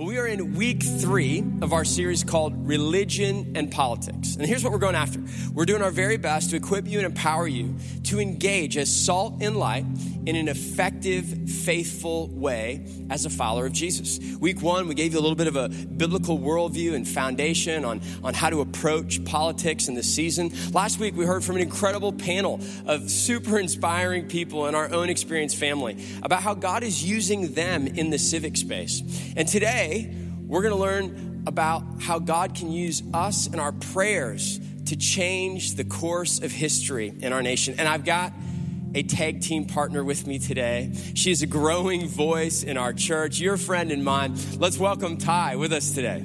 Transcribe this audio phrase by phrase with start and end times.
[0.00, 4.34] Well, we are in week three of our series called Religion and Politics.
[4.34, 5.20] And here's what we're going after
[5.52, 9.42] we're doing our very best to equip you and empower you to engage as salt
[9.42, 9.84] and light
[10.24, 14.18] in an effective, faithful way as a follower of Jesus.
[14.40, 18.00] Week one, we gave you a little bit of a biblical worldview and foundation on,
[18.24, 20.50] on how to approach politics in this season.
[20.72, 25.10] Last week, we heard from an incredible panel of super inspiring people in our own
[25.10, 29.02] experience family about how God is using them in the civic space.
[29.36, 30.14] And today, Today,
[30.46, 35.74] we're going to learn about how God can use us and our prayers to change
[35.74, 37.74] the course of history in our nation.
[37.76, 38.32] And I've got
[38.94, 40.92] a tag team partner with me today.
[41.14, 44.36] She is a growing voice in our church, your friend and mine.
[44.58, 46.20] Let's welcome Thay with us today.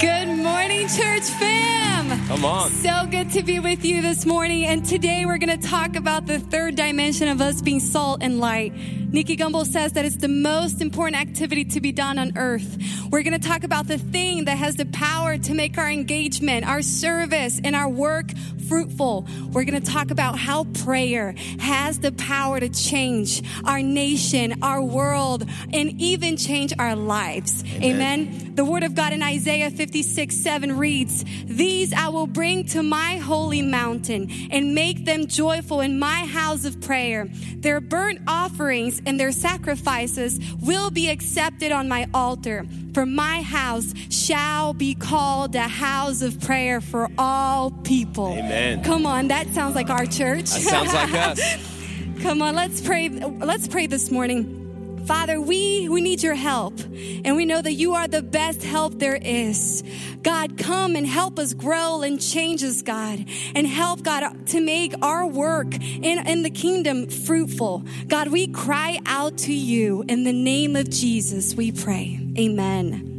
[0.00, 2.26] Good morning, church fam.
[2.26, 2.70] Come on.
[2.70, 4.64] So good to be with you this morning.
[4.64, 8.40] And today we're going to talk about the third dimension of us being salt and
[8.40, 8.72] light.
[9.16, 12.76] Nicky Gumbel says that it's the most important activity to be done on earth.
[13.10, 16.68] We're going to talk about the thing that has the power to make our engagement,
[16.68, 18.26] our service, and our work
[18.68, 19.26] fruitful.
[19.52, 24.82] We're going to talk about how prayer has the power to change our nation, our
[24.82, 27.64] world, and even change our lives.
[27.76, 28.28] Amen.
[28.28, 28.54] Amen.
[28.54, 33.16] The word of God in Isaiah 56 7 reads, These I will bring to my
[33.18, 37.28] holy mountain and make them joyful in my house of prayer.
[37.56, 42.66] Their burnt offerings and their sacrifices will be accepted on my altar.
[42.92, 48.32] For my house shall be called a house of prayer for all people.
[48.32, 48.82] Amen.
[48.82, 50.50] Come on, that sounds like our church.
[50.50, 52.22] That sounds like us.
[52.22, 53.08] Come on, let's pray.
[53.08, 54.65] Let's pray this morning.
[55.06, 56.80] Father, we, we need your help.
[57.24, 59.84] And we know that you are the best help there is.
[60.22, 63.24] God, come and help us grow and change us, God.
[63.54, 67.84] And help, God, to make our work in, in the kingdom fruitful.
[68.08, 72.18] God, we cry out to you in the name of Jesus, we pray.
[72.36, 73.12] Amen.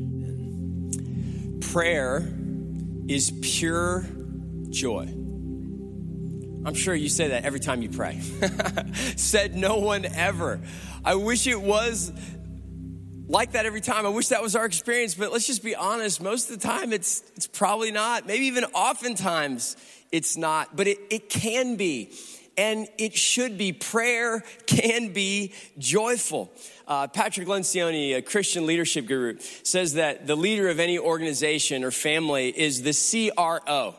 [1.71, 2.27] Prayer
[3.07, 4.05] is pure
[4.69, 5.05] joy.
[6.65, 8.19] I'm sure you say that every time you pray.
[9.15, 10.59] Said no one ever.
[11.07, 12.11] I wish it was
[13.29, 14.05] like that every time.
[14.05, 16.21] I wish that was our experience, but let's just be honest.
[16.21, 18.27] Most of the time, it's, it's probably not.
[18.27, 19.77] Maybe even oftentimes,
[20.11, 22.11] it's not, but it, it can be.
[22.57, 23.71] And it should be.
[23.71, 26.51] Prayer can be joyful.
[26.85, 31.91] Uh, Patrick Lencioni, a Christian leadership guru, says that the leader of any organization or
[31.91, 33.95] family is the CRO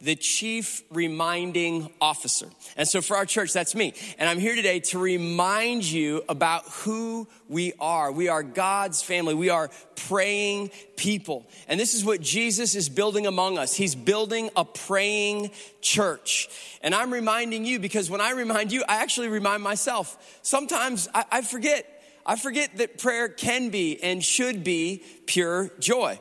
[0.00, 2.46] the chief reminding officer.
[2.76, 3.94] And so for our church, that's me.
[4.18, 8.12] And I'm here today to remind you about who we are.
[8.12, 9.34] We are God's family.
[9.34, 11.48] We are praying people.
[11.66, 13.74] And this is what Jesus is building among us.
[13.74, 15.50] He's building a praying
[15.80, 16.48] church.
[16.80, 20.38] And I'm reminding you because when I remind you, I actually remind myself.
[20.42, 21.94] Sometimes I, I forget.
[22.24, 26.20] I forget that prayer can be and should be pure joy.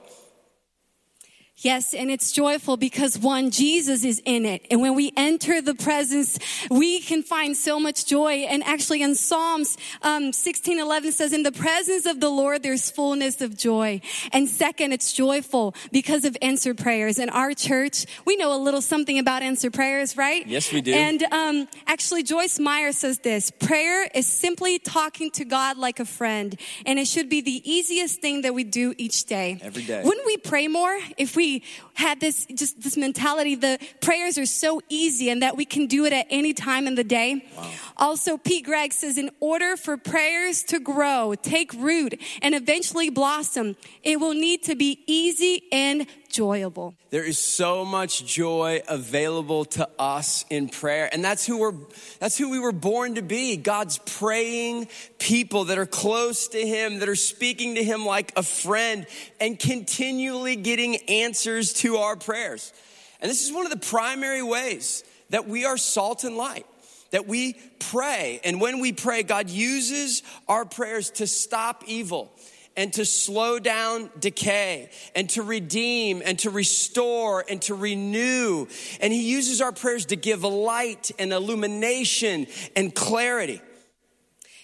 [1.61, 4.67] Yes, and it's joyful because one, Jesus is in it.
[4.69, 6.37] And when we enter the presence,
[6.69, 8.45] we can find so much joy.
[8.47, 12.91] And actually in Psalms um, 16, 11 says, in the presence of the Lord, there's
[12.91, 14.01] fullness of joy.
[14.31, 17.17] And second, it's joyful because of answered prayers.
[17.17, 20.45] In our church, we know a little something about answered prayers, right?
[20.45, 20.93] Yes, we do.
[20.93, 26.05] And um, actually, Joyce Meyer says this, prayer is simply talking to God like a
[26.05, 26.55] friend.
[26.85, 29.57] And it should be the easiest thing that we do each day.
[29.63, 30.03] Every day.
[30.03, 31.46] Wouldn't we pray more if we
[31.93, 36.05] had this just this mentality the prayers are so easy and that we can do
[36.05, 37.45] it at any time in the day.
[37.55, 37.71] Wow.
[37.97, 43.75] Also, Pete Greig says, in order for prayers to grow, take root, and eventually blossom,
[44.03, 46.93] it will need to be easy and enjoyable.
[47.09, 51.09] There is so much joy available to us in prayer.
[51.11, 51.73] And that's who we're
[52.19, 53.57] that's who we were born to be.
[53.57, 54.87] God's praying
[55.19, 59.07] people that are close to him, that are speaking to him like a friend
[59.39, 62.73] and continually getting answers to our prayers.
[63.21, 66.65] And this is one of the primary ways that we are salt and light
[67.11, 68.41] that we pray.
[68.43, 72.31] And when we pray, God uses our prayers to stop evil
[72.77, 78.67] and to slow down decay and to redeem and to restore and to renew.
[79.01, 83.61] And He uses our prayers to give light and illumination and clarity.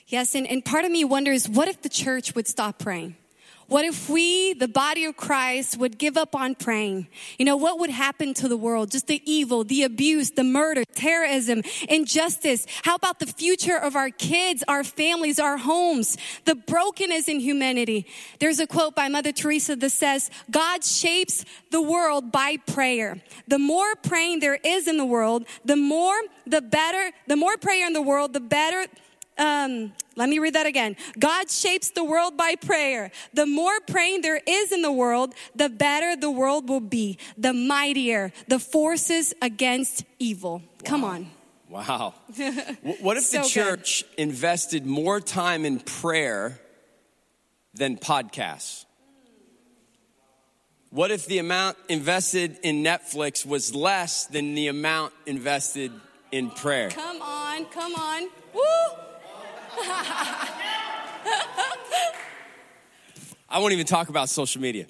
[0.07, 3.18] Yes, and, and part of me wonders what if the church would stop praying?
[3.68, 7.07] What if we, the body of Christ, would give up on praying?
[7.38, 8.92] You know, what would happen to the world?
[8.92, 12.65] Just the evil, the abuse, the murder, terrorism, injustice.
[12.83, 18.06] How about the future of our kids, our families, our homes, the brokenness in humanity?
[18.39, 23.21] There's a quote by Mother Teresa that says, God shapes the world by prayer.
[23.48, 27.88] The more praying there is in the world, the more, the better, the more prayer
[27.88, 28.86] in the world, the better
[29.38, 30.95] um, let me read that again.
[31.19, 33.12] God shapes the world by prayer.
[33.33, 37.53] The more praying there is in the world, the better the world will be, the
[37.53, 40.62] mightier the forces against evil.
[40.83, 41.30] Come on.
[41.69, 42.13] Wow.
[43.00, 43.50] what if So the good.
[43.50, 46.59] church invested more time in prayer
[47.74, 48.85] than podcasts?
[50.91, 55.91] What if the amount invested in Netflix was less than the amount invested
[56.31, 56.91] in prayer?
[56.91, 58.30] Come on, come on.
[58.53, 58.62] Woo!
[63.49, 64.87] I won't even talk about social media.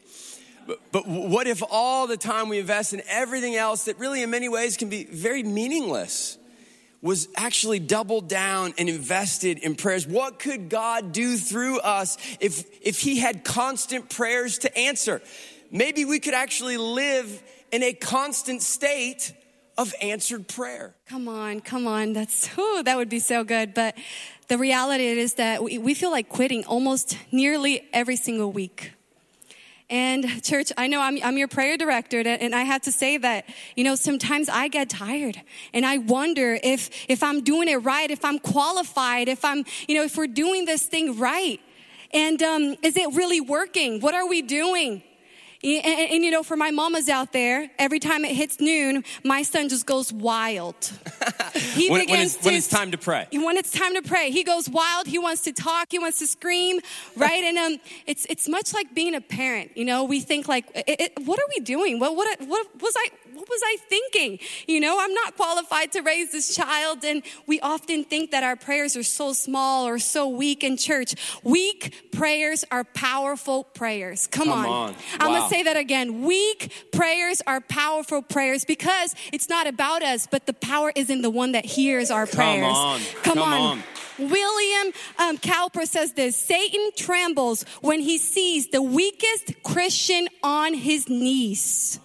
[0.65, 4.29] But, but what if all the time we invest in everything else that really, in
[4.29, 6.37] many ways, can be very meaningless,
[7.01, 10.07] was actually doubled down and invested in prayers?
[10.07, 15.21] What could God do through us if, if He had constant prayers to answer?
[15.69, 19.33] Maybe we could actually live in a constant state
[19.77, 20.93] of answered prayer.
[21.07, 22.13] Come on, come on.
[22.13, 23.73] That's ooh, that would be so good.
[23.73, 23.95] But
[24.47, 28.93] the reality is that we, we feel like quitting almost nearly every single week.
[29.89, 33.45] And church, I know I'm, I'm your prayer director, and I have to say that,
[33.75, 35.39] you know, sometimes I get tired
[35.73, 39.95] and I wonder if, if I'm doing it right, if I'm qualified, if I'm, you
[39.95, 41.59] know, if we're doing this thing right.
[42.11, 43.99] And um, is it really working?
[43.99, 45.03] What are we doing?
[45.63, 49.03] And, and, and, you know, for my mamas out there, every time it hits noon,
[49.23, 50.91] my son just goes wild.
[51.53, 53.27] He when, when, it's, to, when it's time to pray.
[53.31, 55.05] When it's time to pray, he goes wild.
[55.05, 55.87] He wants to talk.
[55.91, 56.79] He wants to scream,
[57.15, 57.43] right?
[57.43, 59.71] and um, it's it's much like being a parent.
[59.75, 61.99] You know, we think like, it, it, what are we doing?
[61.99, 63.09] What what what was I?
[63.33, 64.39] What was I thinking?
[64.67, 67.03] You know, I'm not qualified to raise this child.
[67.03, 71.15] And we often think that our prayers are so small or so weak in church.
[71.43, 74.27] Weak prayers are powerful prayers.
[74.27, 74.65] Come, Come on.
[74.89, 74.95] on.
[75.19, 76.23] I'm going to say that again.
[76.23, 81.21] Weak prayers are powerful prayers because it's not about us, but the power is in
[81.21, 82.75] the one that hears our Come prayers.
[82.75, 82.99] on.
[83.23, 83.61] Come, Come on.
[83.79, 83.83] on.
[84.19, 91.09] William um, Cowper says this Satan trembles when he sees the weakest Christian on his
[91.09, 91.99] knees.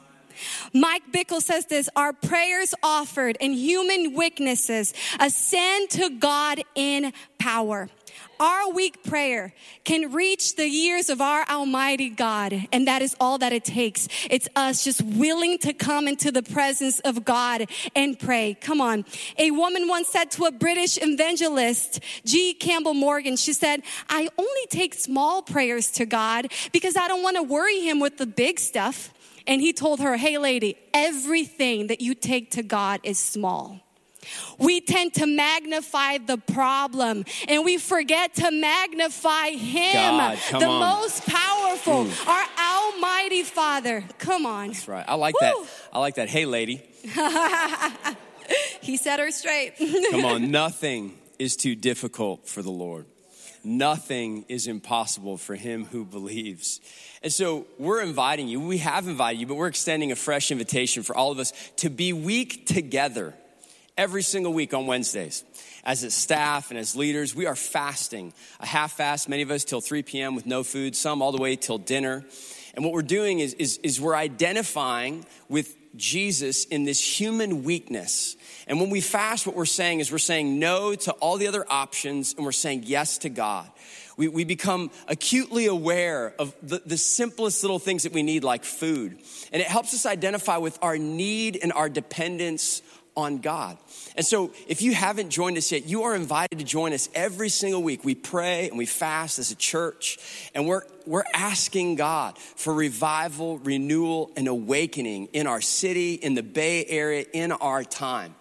[0.72, 7.88] Mike Bickle says this Our prayers offered in human weaknesses ascend to God in power.
[8.40, 9.52] Our weak prayer
[9.82, 14.06] can reach the ears of our Almighty God, and that is all that it takes.
[14.30, 18.56] It's us just willing to come into the presence of God and pray.
[18.60, 19.04] Come on.
[19.38, 22.54] A woman once said to a British evangelist, G.
[22.54, 27.36] Campbell Morgan, she said, I only take small prayers to God because I don't want
[27.36, 29.12] to worry him with the big stuff.
[29.48, 33.80] And he told her, Hey, lady, everything that you take to God is small.
[34.58, 40.80] We tend to magnify the problem and we forget to magnify Him, God, the on.
[40.80, 44.04] most powerful, our Almighty Father.
[44.18, 44.68] Come on.
[44.68, 45.04] That's right.
[45.08, 45.46] I like Woo.
[45.46, 45.70] that.
[45.94, 46.28] I like that.
[46.28, 46.82] Hey, lady.
[48.80, 49.74] He set her straight.
[50.10, 50.50] Come on.
[50.50, 53.06] Nothing is too difficult for the Lord.
[53.68, 56.80] Nothing is impossible for him who believes.
[57.22, 61.02] And so we're inviting you, we have invited you, but we're extending a fresh invitation
[61.02, 63.34] for all of us to be weak together
[63.98, 65.44] every single week on Wednesdays.
[65.84, 69.64] As a staff and as leaders, we are fasting, a half fast, many of us
[69.64, 70.34] till 3 p.m.
[70.34, 72.24] with no food, some all the way till dinner.
[72.72, 78.36] And what we're doing is, is, is we're identifying with Jesus in this human weakness.
[78.66, 81.64] And when we fast, what we're saying is we're saying no to all the other
[81.68, 83.70] options and we're saying yes to God.
[84.16, 88.64] We, we become acutely aware of the, the simplest little things that we need, like
[88.64, 89.16] food.
[89.52, 92.82] And it helps us identify with our need and our dependence
[93.18, 93.76] on God.
[94.16, 97.48] And so, if you haven't joined us yet, you are invited to join us every
[97.48, 98.04] single week.
[98.04, 100.18] We pray and we fast as a church,
[100.54, 106.44] and we're, we're asking God for revival, renewal, and awakening in our city, in the
[106.44, 108.36] Bay Area, in our time.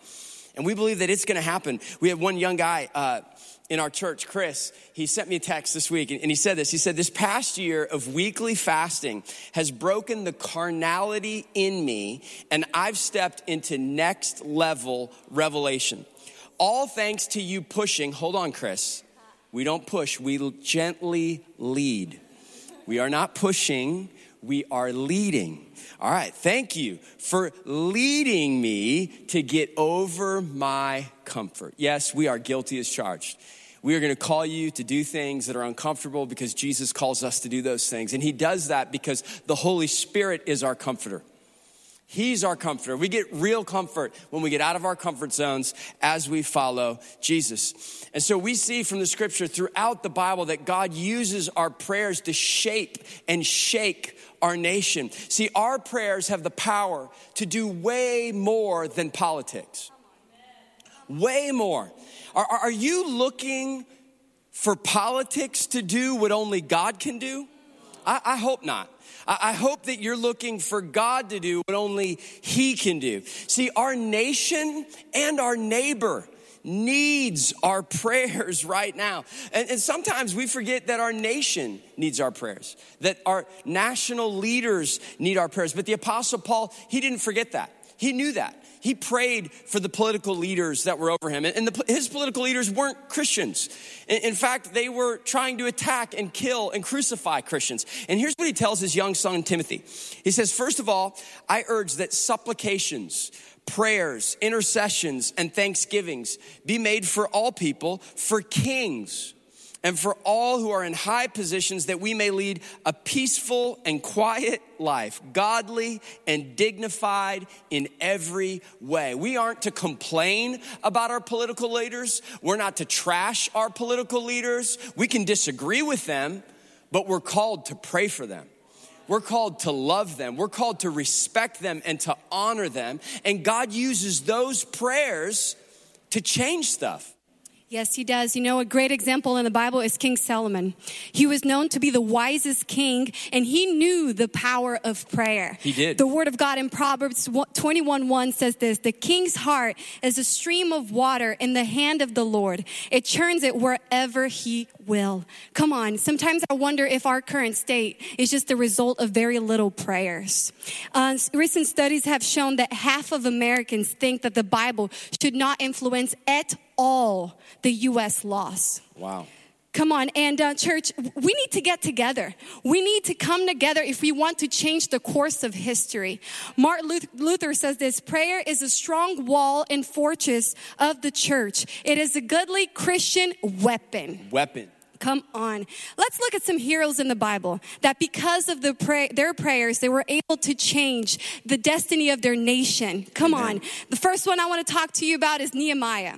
[0.58, 1.80] And we believe that it's gonna happen.
[2.02, 3.22] We have one young guy, uh,
[3.70, 6.72] in our church, Chris, he sent me a text this week and he said this.
[6.72, 12.66] He said, This past year of weekly fasting has broken the carnality in me, and
[12.74, 16.06] I've stepped into next level revelation.
[16.58, 19.04] All thanks to you pushing, hold on, Chris.
[19.52, 22.20] We don't push, we gently lead.
[22.86, 24.10] We are not pushing,
[24.48, 25.66] we are leading.
[26.00, 31.74] All right, thank you for leading me to get over my comfort.
[31.78, 33.38] Yes, we are guilty as charged.
[33.84, 37.24] We are going to call you to do things that are uncomfortable because Jesus calls
[37.24, 38.14] us to do those things.
[38.14, 41.22] And He does that because the Holy Spirit is our comforter.
[42.10, 42.96] He's our comforter.
[42.96, 47.00] We get real comfort when we get out of our comfort zones as we follow
[47.20, 48.06] Jesus.
[48.14, 52.22] And so we see from the scripture throughout the Bible that God uses our prayers
[52.22, 55.12] to shape and shake our nation.
[55.12, 59.92] See, our prayers have the power to do way more than politics.
[61.10, 61.92] way more.
[62.34, 63.86] Are, are you looking
[64.52, 67.50] for politics to do what only God can do?
[68.06, 68.90] I, I hope not.
[69.28, 73.24] I, hope that you're looking for God to do what only He can do.
[73.48, 76.28] See, our nation and our neighbor
[76.64, 79.26] needs our prayers right now.
[79.54, 85.00] And, and, sometimes we forget that our nation needs our prayers, that our national leaders
[85.18, 85.74] need our prayers.
[85.74, 87.72] But the Apostle Paul, he didn't forget that.
[87.98, 88.64] He knew that.
[88.80, 91.46] He prayed for the political leaders that were over him.
[91.46, 93.70] And the, his political leaders weren't Christians.
[94.08, 97.86] In, in fact, they were trying to attack and kill and crucify Christians.
[98.08, 99.84] And here's what he tells his young son Timothy
[100.24, 101.18] He says, First of all,
[101.48, 103.32] I urge that supplications,
[103.66, 109.34] prayers, intercessions, and thanksgivings be made for all people, for kings
[109.84, 114.02] and for all who are in high positions that we may lead a peaceful and
[114.02, 119.16] quiet life, godly and dignified in every way.
[119.16, 122.22] We aren't to complain about our political leaders.
[122.42, 124.78] We're not to trash our political leaders.
[124.96, 126.44] We can disagree with them,
[126.92, 128.48] but we're called to pray for them.
[129.08, 130.36] We're called to love them.
[130.36, 133.00] We're called to respect them and to honor them.
[133.24, 135.56] And God uses those prayers
[136.10, 137.14] to change stuff.
[137.70, 138.34] Yes, he does.
[138.34, 140.74] You know, a great example in the Bible is King Solomon.
[141.12, 145.58] He was known to be the wisest king, and he knew the power of prayer.
[145.60, 145.98] He did.
[145.98, 150.24] The word of God in Proverbs 21 1 says this The king's heart is a
[150.24, 155.26] stream of water in the hand of the Lord, it churns it wherever he will.
[155.54, 155.98] Come on.
[155.98, 160.54] Sometimes I wonder if our current state is just the result of very little prayers.
[160.94, 164.90] Uh, recent studies have shown that half of Americans think that the Bible
[165.22, 168.24] should not influence at all the U.S.
[168.24, 168.82] laws.
[168.96, 169.28] Wow.
[169.78, 172.34] Come on, and uh, church, we need to get together.
[172.64, 176.20] We need to come together if we want to change the course of history.
[176.56, 182.00] Martin Luther says this prayer is a strong wall and fortress of the church, it
[182.00, 184.30] is a goodly Christian weapon.
[184.32, 184.72] Weapon.
[185.00, 185.68] Come on.
[185.96, 189.78] Let's look at some heroes in the Bible that because of the pray- their prayers,
[189.78, 193.06] they were able to change the destiny of their nation.
[193.14, 193.58] Come Amen.
[193.58, 193.62] on.
[193.92, 196.18] The first one I want to talk to you about is Nehemiah.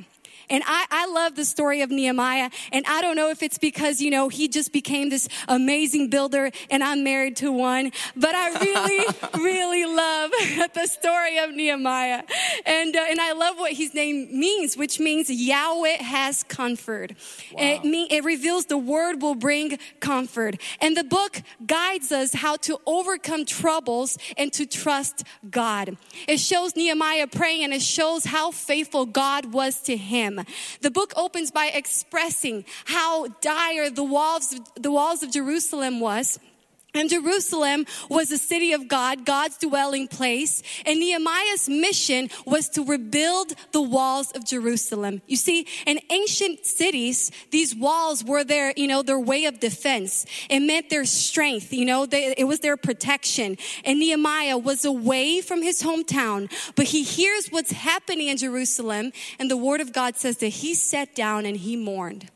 [0.50, 2.50] And I, I love the story of Nehemiah.
[2.72, 6.52] And I don't know if it's because, you know, he just became this amazing builder
[6.70, 9.06] and I'm married to one, but I really,
[9.44, 10.32] really love
[10.74, 12.24] the story of Nehemiah.
[12.66, 17.14] And, uh, and I love what his name means, which means Yahweh has comfort.
[17.54, 17.60] Wow.
[17.64, 20.60] It, mean, it reveals the word will bring comfort.
[20.82, 25.98] And the book guides us how to overcome troubles and to trust God.
[26.28, 30.39] It shows Nehemiah praying and it shows how faithful God was to him.
[30.82, 36.40] The book opens by expressing how dire the walls, the walls of Jerusalem was.
[36.94, 40.64] And Jerusalem was the city of God, God's dwelling place.
[40.88, 45.22] And Nehemiah's mission was to rebuild the walls of Jerusalem.
[45.28, 50.26] You see, in ancient cities, these walls were their, you know, their way of defense.
[50.50, 53.58] It meant their strength, you know, they, it was their protection.
[53.86, 59.12] And Nehemiah was away from his hometown, but he hears what's happening in Jerusalem.
[59.38, 62.32] And the word of God says that he sat down and he mourned.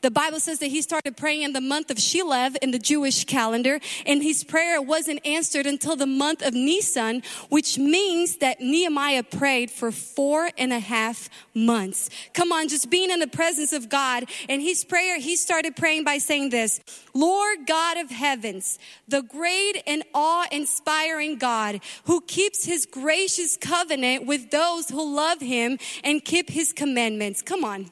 [0.00, 3.24] The Bible says that he started praying in the month of Kislev in the Jewish
[3.24, 9.22] calendar, and his prayer wasn't answered until the month of Nisan, which means that Nehemiah
[9.22, 12.10] prayed for four and a half months.
[12.32, 14.24] Come on, just being in the presence of God.
[14.48, 16.80] And his prayer, he started praying by saying this
[17.14, 24.26] Lord God of heavens, the great and awe inspiring God who keeps his gracious covenant
[24.26, 27.42] with those who love him and keep his commandments.
[27.42, 27.90] Come on.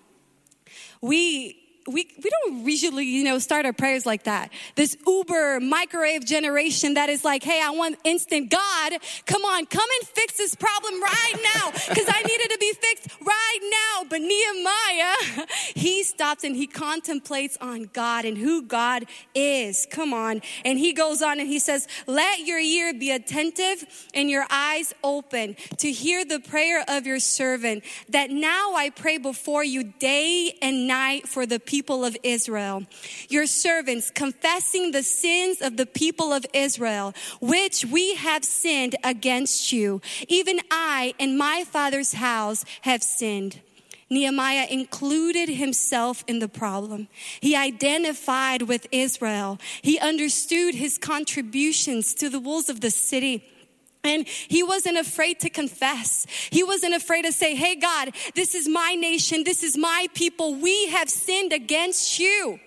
[1.01, 4.51] We we, we don't usually, you know, start our prayers like that.
[4.75, 8.95] This Uber microwave generation that is like, hey, I want instant God.
[9.27, 12.73] Come on, come and fix this problem right now because I need it to be
[12.73, 14.07] fixed right now.
[14.09, 19.87] But Nehemiah, he stops and he contemplates on God and who God is.
[19.91, 20.43] Come on.
[20.65, 24.93] And he goes on and he says, let your ear be attentive and your eyes
[25.05, 30.57] open to hear the prayer of your servant that now I pray before you day
[30.61, 32.85] and night for the people people of Israel,
[33.29, 39.73] your servants, confessing the sins of the people of Israel, which we have sinned against
[39.73, 40.01] you.
[40.27, 43.61] Even I and my father's house have sinned.
[44.09, 47.09] Nehemiah included himself in the problem.
[47.41, 49.59] He identified with Israel.
[49.83, 53.45] He understood his contributions to the walls of the city.
[54.07, 56.27] And he wasn't afraid to confess.
[56.51, 59.45] He wasn't afraid to say, Hey, God, this is my nation.
[59.45, 60.55] This is my people.
[60.55, 62.61] We have sinned against you.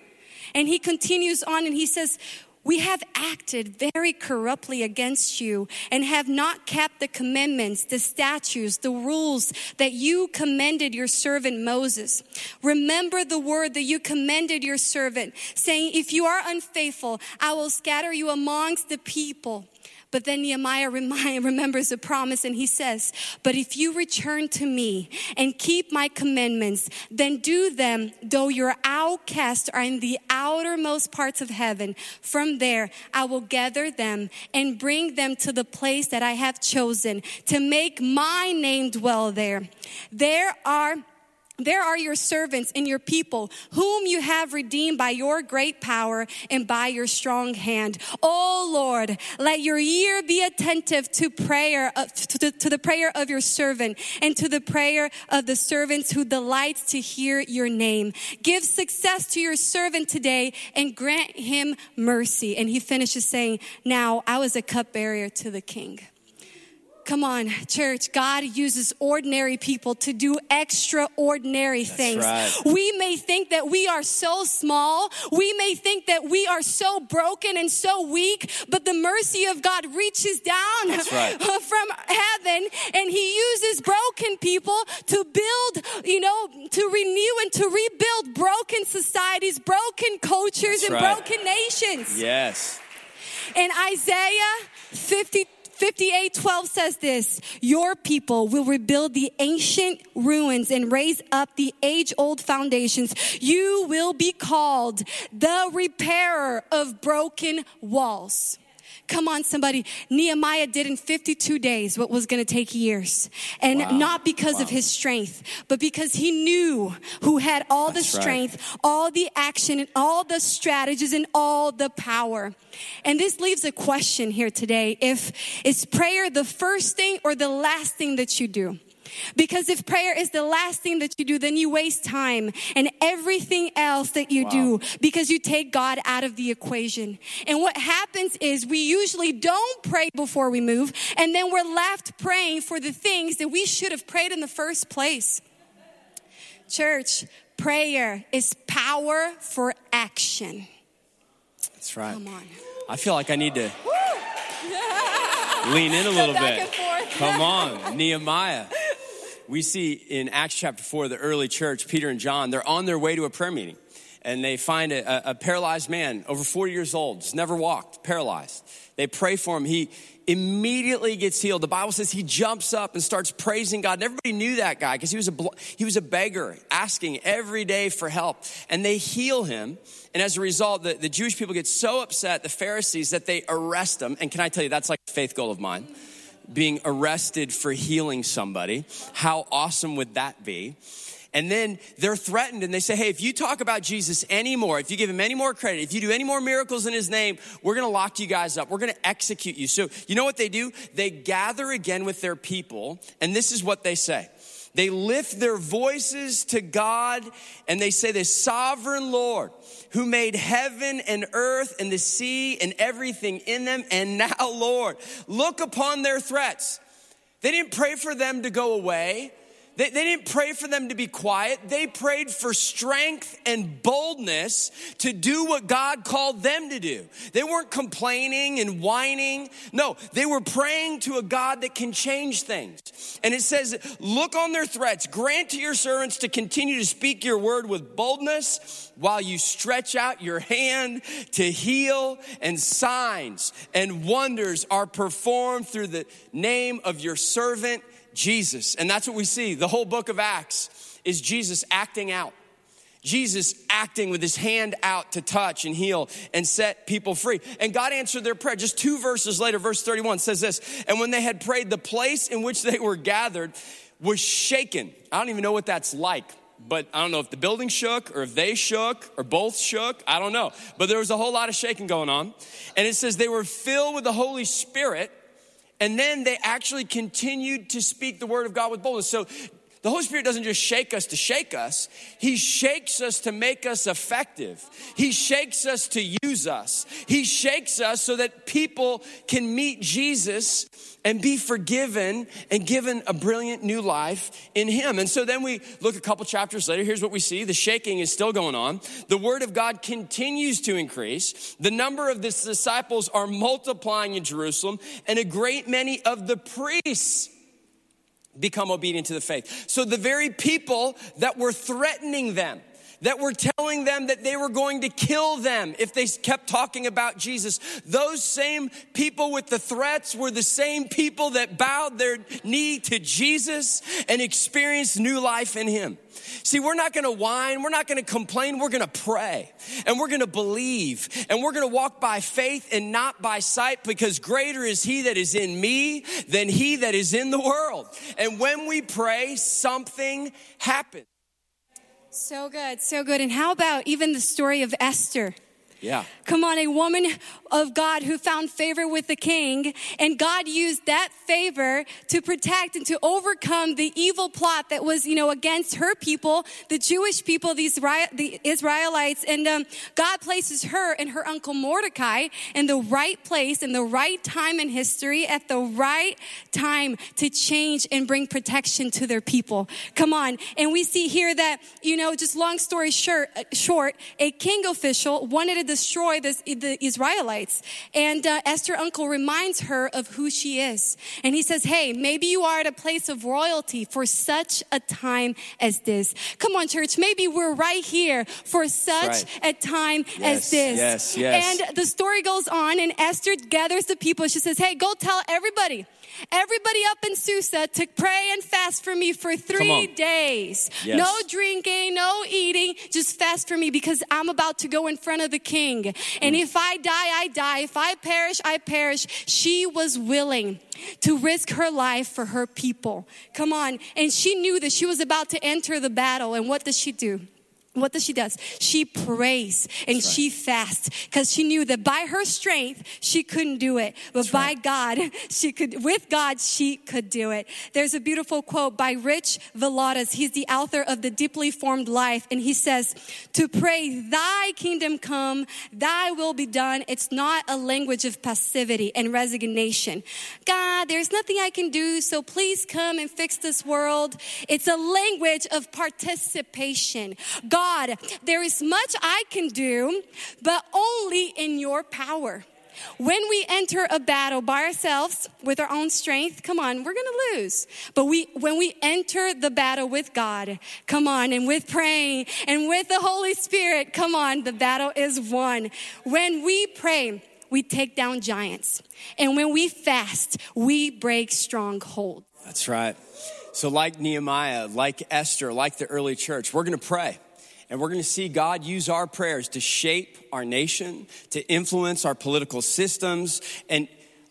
[0.54, 2.18] And he continues on and he says,
[2.64, 8.78] We have acted very corruptly against you and have not kept the commandments, the statutes,
[8.78, 12.22] the rules that you commended your servant Moses.
[12.62, 17.70] Remember the word that you commended your servant, saying, If you are unfaithful, I will
[17.70, 19.69] scatter you amongst the people.
[20.10, 23.12] But then Nehemiah remembers the promise and he says,
[23.42, 28.74] But if you return to me and keep my commandments, then do them though your
[28.84, 31.94] outcasts are in the outermost parts of heaven.
[32.20, 36.60] From there, I will gather them and bring them to the place that I have
[36.60, 39.68] chosen to make my name dwell there.
[40.10, 40.96] There are
[41.66, 46.26] there are your servants and your people, whom you have redeemed by your great power
[46.50, 47.98] and by your strong hand.
[48.22, 53.98] Oh Lord, let your ear be attentive to prayer, to, the, prayer of your servant
[54.22, 58.12] and to the prayer of the servants who delights to hear your name.
[58.42, 62.56] Give success to your servant today and grant him mercy.
[62.56, 66.00] And he finishes saying, now I was a cupbearer to the king.
[67.04, 68.12] Come on, church.
[68.12, 72.24] God uses ordinary people to do extraordinary That's things.
[72.24, 72.52] right.
[72.64, 75.10] We may think that we are so small.
[75.32, 79.62] We may think that we are so broken and so weak, but the mercy of
[79.62, 81.36] God reaches down right.
[81.40, 87.64] from heaven and he uses broken people to build, you know, to renew and to
[87.64, 91.16] rebuild broken societies, broken cultures, That's and right.
[91.16, 92.20] broken nations.
[92.20, 92.78] Yes.
[93.56, 95.46] And Isaiah 50,
[95.80, 101.74] 58 12 says this Your people will rebuild the ancient ruins and raise up the
[101.82, 103.14] age old foundations.
[103.42, 108.58] You will be called the repairer of broken walls.
[109.10, 109.84] Come on, somebody.
[110.08, 113.28] Nehemiah did in 52 days what was going to take years.
[113.60, 113.90] And Wow.
[113.90, 118.22] not because of his strength, but because he knew who had all the That's right.
[118.22, 122.54] strength, all the action, and all the strategies, and all the power.
[123.04, 124.96] And this leaves a question here today.
[125.00, 125.32] If
[125.64, 128.78] is prayer the first thing or the last thing that you do?
[129.36, 132.90] Because if prayer is the last thing that you do, then you waste time and
[133.00, 134.50] everything else that you Wow.
[134.50, 137.18] do because you take God out of the equation.
[137.46, 142.18] And what happens is we usually don't pray before we move, and then we're left
[142.18, 145.40] praying for the things that we should have prayed in the first place.
[146.68, 147.24] Church,
[147.56, 150.66] prayer is power for action.
[151.74, 152.12] That's right.
[152.14, 152.42] Come on.
[152.88, 153.70] I feel like I need to
[155.68, 156.72] lean in a little bit.
[157.18, 158.66] Come on, Nehemiah.
[159.50, 163.00] We see in Acts chapter 4, the early church, Peter and John, they're on their
[163.00, 163.76] way to a prayer meeting.
[164.22, 168.62] And they find a, a- paralyzed man, over 40 years old, just never walked, paralyzed.
[168.94, 169.64] They pray for him.
[169.64, 169.90] He
[170.28, 171.62] immediately gets healed.
[171.62, 173.94] The Bible says he jumps up and starts praising God.
[173.94, 175.34] And everybody knew that guy because he was a
[175.76, 178.44] he was a beggar, asking every day for help.
[178.68, 179.78] And they heal him.
[180.14, 183.42] And as a result, the, the Jewish people get so upset, the Pharisees, that they
[183.48, 184.16] arrest him.
[184.20, 185.88] And can I tell you, that's like a faith goal of mine
[186.52, 188.84] being arrested for healing somebody.
[189.12, 190.76] How awesome would that be?
[191.32, 194.90] And then they're threatened and they say, hey, if you talk about Jesus anymore, if
[194.90, 197.38] you give him any more credit, if you do any more miracles in his name,
[197.62, 198.68] we're gonna lock you guys up.
[198.68, 199.68] We're gonna execute you.
[199.68, 200.72] So you know what they do?
[200.94, 204.28] They gather again with their people, and this is what they say.
[204.74, 207.24] They lift their voices to God
[207.66, 209.50] and they say, The sovereign Lord
[209.90, 213.84] who made heaven and earth and the sea and everything in them.
[213.90, 216.78] And now, Lord, look upon their threats.
[217.40, 219.32] They didn't pray for them to go away.
[219.80, 221.58] They, they didn't pray for them to be quiet.
[221.64, 227.08] They prayed for strength and boldness to do what God called them to do.
[227.32, 229.48] They weren't complaining and whining.
[229.72, 233.18] No, they were praying to a God that can change things.
[233.24, 235.06] And it says, look on their threats.
[235.06, 239.96] Grant to your servants to continue to speak your word with boldness while you stretch
[239.96, 241.00] out your hand
[241.32, 247.82] to heal and signs and wonders are performed through the name of your servant
[248.14, 248.74] Jesus.
[248.74, 249.54] And that's what we see.
[249.54, 252.32] The whole book of Acts is Jesus acting out.
[253.02, 257.40] Jesus acting with his hand out to touch and heal and set people free.
[257.58, 258.56] And God answered their prayer.
[258.56, 262.28] Just two verses later, verse 31 says this And when they had prayed, the place
[262.28, 263.52] in which they were gathered
[264.00, 264.92] was shaken.
[265.10, 266.24] I don't even know what that's like.
[266.68, 270.02] But I don't know if the building shook or if they shook or both shook.
[270.06, 270.52] I don't know.
[270.76, 272.34] But there was a whole lot of shaking going on.
[272.76, 275.10] And it says they were filled with the Holy Spirit
[275.80, 279.08] and then they actually continued to speak the word of God with boldness.
[279.08, 279.26] So
[279.82, 281.88] The Holy Spirit doesn't just shake us to shake us,
[282.18, 284.62] He shakes us to make us effective.
[284.94, 286.84] He shakes us to use us.
[287.06, 290.66] He shakes us so that people can meet Jesus
[291.02, 294.98] and be forgiven and given a brilliant new life in Him.
[294.98, 296.84] And so then we look a couple chapters later.
[296.84, 298.80] Here's what we see the shaking is still going on.
[299.08, 301.56] The Word of God continues to increase.
[301.58, 306.36] The number of the disciples are multiplying in Jerusalem, and a great many of the
[306.36, 307.30] priests
[308.40, 309.68] become obedient to the faith.
[309.68, 312.60] So the very people that were threatening them,
[313.02, 316.86] that were telling them that they were going to kill them if they kept talking
[316.86, 317.58] about Jesus.
[317.86, 322.98] Those same people with the threats were the same people that bowed their knee to
[322.98, 325.98] Jesus and experienced new life in Him.
[326.42, 329.52] See, we're not gonna whine, we're not gonna complain, we're gonna pray
[329.86, 334.18] and we're gonna believe and we're gonna walk by faith and not by sight because
[334.18, 337.88] greater is He that is in me than He that is in the world.
[338.18, 341.06] And when we pray, something happens.
[342.12, 343.20] So good, so good.
[343.20, 345.36] And how about even the story of Esther?
[345.80, 346.04] Yeah.
[346.24, 347.06] Come on, a woman
[347.50, 352.76] of God who found favor with the king, and God used that favor to protect
[352.76, 357.24] and to overcome the evil plot that was, you know, against her people, the Jewish
[357.24, 362.76] people, these the Israelites, and um, God places her and her uncle Mordecai in the
[362.76, 366.18] right place, in the right time in history, at the right
[366.52, 369.68] time to change and bring protection to their people.
[369.94, 374.30] Come on, and we see here that, you know, just long story short, short a
[374.30, 377.39] king official wanted to destroy this, the Israelites.
[377.94, 380.96] And uh, Esther uncle reminds her of who she is.
[381.24, 384.80] And he says, Hey, maybe you are at a place of royalty for such a
[384.80, 386.14] time as this.
[386.38, 389.40] Come on, church, maybe we're right here for such right.
[389.42, 390.78] a time yes, as this.
[390.78, 391.60] Yes, yes.
[391.68, 394.26] And the story goes on, and Esther gathers the people.
[394.28, 395.86] She says, Hey, go tell everybody
[396.32, 400.70] everybody up in Susa to pray and fast for me for three days.
[400.84, 400.98] Yes.
[400.98, 405.22] No drinking, no eating, just fast for me because I'm about to go in front
[405.22, 405.86] of the king.
[406.20, 406.40] And mm.
[406.40, 407.58] if I die, I die.
[407.60, 409.06] If I perish, I perish.
[409.26, 410.60] She was willing
[411.00, 413.06] to risk her life for her people.
[413.34, 413.78] Come on.
[413.96, 416.34] And she knew that she was about to enter the battle.
[416.34, 417.20] And what does she do?
[417.74, 418.36] What does she does?
[418.58, 420.04] She prays and right.
[420.04, 424.30] she fasts because she knew that by her strength she couldn't do it, but That's
[424.32, 424.62] by right.
[424.62, 424.98] God
[425.30, 425.84] she could.
[425.84, 427.46] With God she could do it.
[427.72, 430.14] There's a beautiful quote by Rich Villodas.
[430.14, 432.96] He's the author of The Deeply Formed Life, and he says,
[433.34, 436.82] "To pray, Thy kingdom come, Thy will be done.
[436.88, 440.02] It's not a language of passivity and resignation.
[440.44, 444.16] God, there's nothing I can do, so please come and fix this world.
[444.48, 447.16] It's a language of participation.
[447.48, 450.02] God God, there is much I can do,
[450.42, 452.44] but only in your power.
[452.96, 457.18] When we enter a battle by ourselves with our own strength, come on, we're gonna
[457.34, 457.66] lose.
[457.94, 462.66] But we, when we enter the battle with God, come on, and with praying and
[462.66, 465.70] with the Holy Spirit, come on, the battle is won.
[466.04, 468.82] When we pray, we take down giants.
[469.18, 472.24] And when we fast, we break strongholds.
[472.46, 472.96] That's right.
[473.52, 477.18] So, like Nehemiah, like Esther, like the early church, we're gonna pray.
[477.70, 482.04] And we're going to see God use our prayers to shape our nation, to influence
[482.04, 483.86] our political systems, and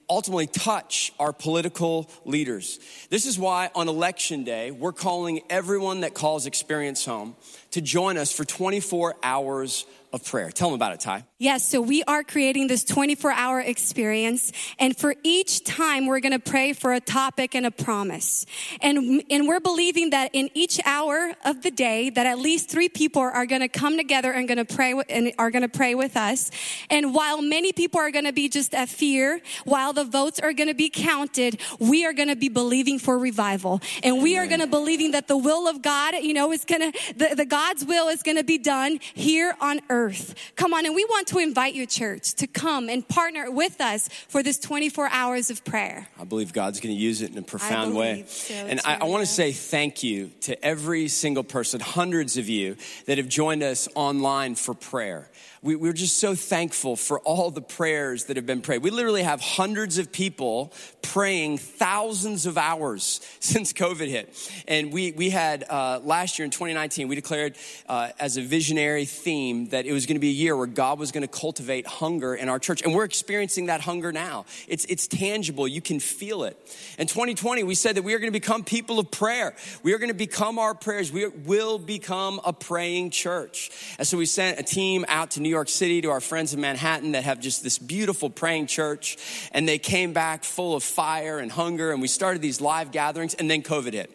[0.09, 2.79] ultimately touch our political leaders.
[3.09, 7.35] This is why on election day, we're calling everyone that calls Experience Home
[7.71, 10.49] to join us for 24 hours of prayer.
[10.49, 11.23] Tell them about it, Thay.
[11.37, 14.51] Yes, so we are creating this 24 hour experience.
[14.79, 18.45] And for each time, we're going to pray for a topic and a promise.
[18.81, 22.89] And, and we're believing that in each hour of the day, that at least three
[22.89, 25.93] people are going to come together and going to pray and are going to pray
[25.95, 26.49] with us.
[26.89, 30.53] And while many people are going to be just at fear, while the votes are
[30.53, 33.79] going to be counted, we are going to be believing for revival.
[34.03, 36.91] And we are going to believing that the will of God, you know, is going
[36.91, 40.33] to, the, the God's will is going to be done here on earth.
[40.55, 40.85] Come on.
[40.85, 44.57] And we want to invite you, church, to come and partner with us for this
[44.59, 46.07] 24 hours of prayer.
[46.17, 48.23] I believe God's going to use it in a profound way.
[48.27, 52.47] So and I, I want to say thank you to every single person, hundreds of
[52.47, 55.29] you that have joined us online for prayer
[55.61, 58.81] we, we're just so thankful for all the prayers that have been prayed.
[58.81, 64.33] We literally have hundreds of people praying thousands of hours since COVID hit.
[64.67, 67.55] And we, we had uh, last year in 2019, we declared
[67.87, 70.97] uh, as a visionary theme that it was going to be a year where God
[70.97, 72.81] was going to cultivate hunger in our church.
[72.81, 74.45] And we're experiencing that hunger now.
[74.67, 76.57] It's, it's tangible, you can feel it.
[76.97, 79.53] In 2020, we said that we are going to become people of prayer.
[79.83, 81.11] We are going to become our prayers.
[81.11, 83.71] We will become a praying church.
[83.97, 86.53] And so we sent a team out to New New York City to our friends
[86.53, 89.17] in Manhattan that have just this beautiful praying church.
[89.51, 91.91] And they came back full of fire and hunger.
[91.91, 94.11] And we started these live gatherings, and then COVID hit.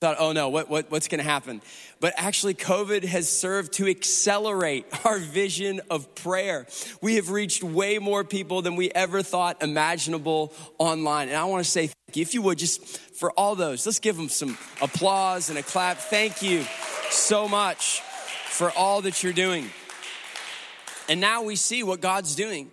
[0.00, 1.60] thought, oh no, what, what, what's going to happen?
[1.98, 6.68] But actually, COVID has served to accelerate our vision of prayer.
[7.02, 11.30] We have reached way more people than we ever thought imaginable online.
[11.30, 12.22] And I want to say thank you.
[12.22, 15.96] If you would, just for all those, let's give them some applause and a clap.
[15.96, 16.64] Thank you
[17.10, 19.68] so much for all that you're doing.
[21.10, 22.70] And now we see what God's doing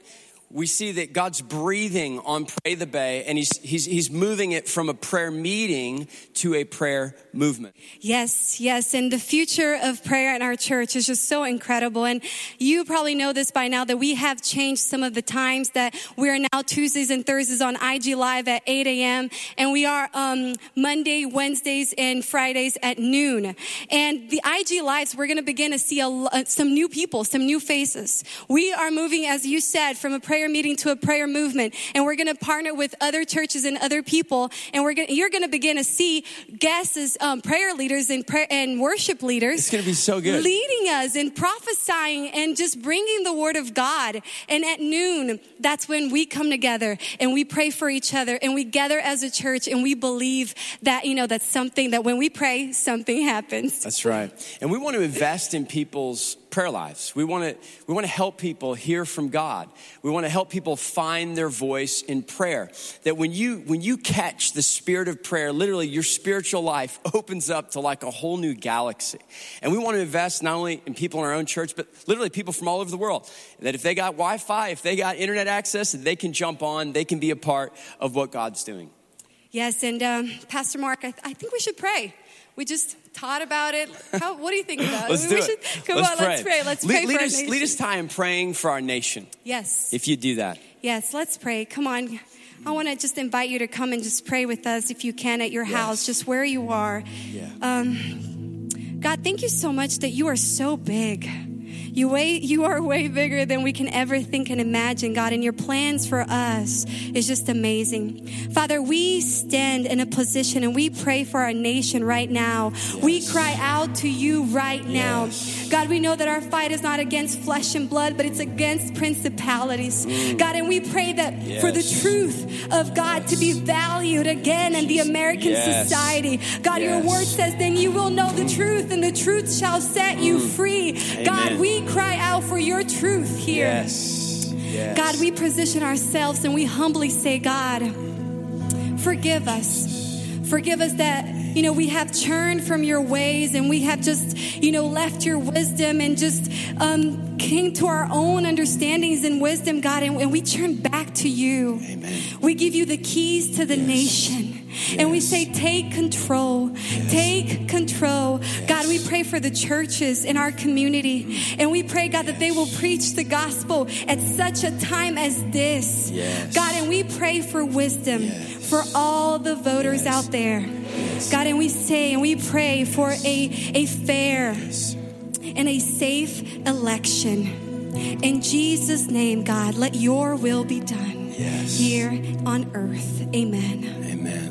[0.49, 4.67] we see that God's breathing on Pray the Bay and he's, he's, he's moving it
[4.67, 7.75] from a prayer meeting to a prayer movement.
[7.99, 8.93] Yes, yes.
[8.93, 12.05] And the future of prayer in our church is just so incredible.
[12.05, 12.21] And
[12.59, 15.95] you probably know this by now that we have changed some of the times that
[16.15, 19.29] we are now Tuesdays and Thursdays on IG Live at 8 a.m.
[19.57, 23.53] And we are um, Monday, Wednesdays, and Fridays at noon.
[23.91, 27.25] And the IG Lives, we're going to begin to see a, uh, some new people,
[27.25, 28.23] some new faces.
[28.47, 31.73] We are moving, as you said, from a prayer prayer meeting to a prayer movement.
[31.95, 34.51] And we're going to partner with other churches and other people.
[34.71, 36.25] And we're going you're going to begin to see
[36.59, 39.61] guests as um, prayer leaders and, prayer, and worship leaders.
[39.61, 40.43] It's going to be so good.
[40.43, 44.21] Leading us and prophesying and just bringing the word of God.
[44.47, 48.53] And at noon, that's when we come together and we pray for each other and
[48.53, 52.19] we gather as a church and we believe that, you know, that's something that when
[52.19, 53.81] we pray, something happens.
[53.81, 54.31] That's right.
[54.61, 57.15] And we want to invest in people's prayer lives.
[57.15, 59.69] We want to we want to help people hear from God.
[60.01, 62.69] We want to help people find their voice in prayer.
[63.03, 67.49] That when you when you catch the spirit of prayer, literally your spiritual life opens
[67.49, 69.19] up to like a whole new galaxy.
[69.61, 72.29] And we want to invest not only in people in our own church, but literally
[72.29, 73.29] people from all over the world.
[73.61, 77.05] That if they got Wi-Fi, if they got internet access, they can jump on, they
[77.05, 78.89] can be a part of what God's doing.
[79.51, 82.13] Yes, and um, Pastor Mark, I, th- I think we should pray.
[82.55, 83.89] We just taught about it.
[84.13, 85.29] How, what do you think about let's it?
[85.29, 85.63] Do we it.
[85.63, 86.27] Should, come let's on, pray.
[86.27, 86.63] let's pray.
[86.63, 87.41] Let's lead, pray lead for us.
[87.43, 89.27] Lead us time praying for our nation.
[89.43, 89.93] Yes.
[89.93, 90.59] If you do that.
[90.81, 91.65] Yes, let's pray.
[91.65, 92.19] Come on.
[92.65, 95.13] I want to just invite you to come and just pray with us if you
[95.13, 95.75] can at your yes.
[95.75, 97.03] house, just where you are.
[97.27, 97.49] Yeah.
[97.61, 101.46] Um, God, thank you so much that you are so big.
[101.97, 105.43] You, way, you are way bigger than we can ever think and imagine, God, and
[105.43, 108.27] your plans for us is just amazing.
[108.51, 112.71] Father, we stand in a position and we pray for our nation right now.
[112.75, 112.95] Yes.
[112.97, 115.29] We cry out to you right now.
[115.71, 118.93] God, we know that our fight is not against flesh and blood, but it's against
[118.93, 120.05] principalities.
[120.05, 120.37] Mm.
[120.37, 121.61] God, and we pray that yes.
[121.61, 126.39] for the truth of God to be valued again in the American society.
[126.61, 130.19] God, your word says, then you will know the truth, and the truth shall set
[130.19, 130.49] you Mm.
[130.49, 130.89] free.
[130.89, 131.25] Amen.
[131.25, 133.67] God, we cry out for your truth here.
[133.67, 134.51] Yes.
[134.53, 134.97] yes.
[134.97, 137.81] God, we position ourselves and we humbly say, God,
[138.99, 139.95] forgive us.
[140.49, 144.37] Forgive us that, you know, we have churned from your ways and we have just,
[144.61, 149.81] you know, left your wisdom and just um, came to our own understandings and wisdom,
[149.81, 151.79] God, and, and we turn back to you.
[151.83, 152.21] Amen.
[152.41, 153.87] We give you the keys to the yes.
[153.87, 154.46] nation.
[154.77, 154.95] Yes.
[154.99, 157.11] And we say, take control, yes.
[157.11, 158.39] take control.
[158.41, 158.67] Yes.
[158.67, 161.55] God, we pray for the churches in our community.
[161.57, 165.43] And we pray, God, that they will preach the gospel at such a time as
[165.51, 166.11] this.
[166.53, 170.61] God, and we pray for wisdom for all the voters out there.
[171.31, 177.65] God, and we say and we pray for a, a fair and a safe election.
[178.21, 182.11] In Jesus' name, God, let your will be done here
[182.45, 183.21] on earth.
[183.33, 184.05] Amen.
[184.05, 184.46] Amen.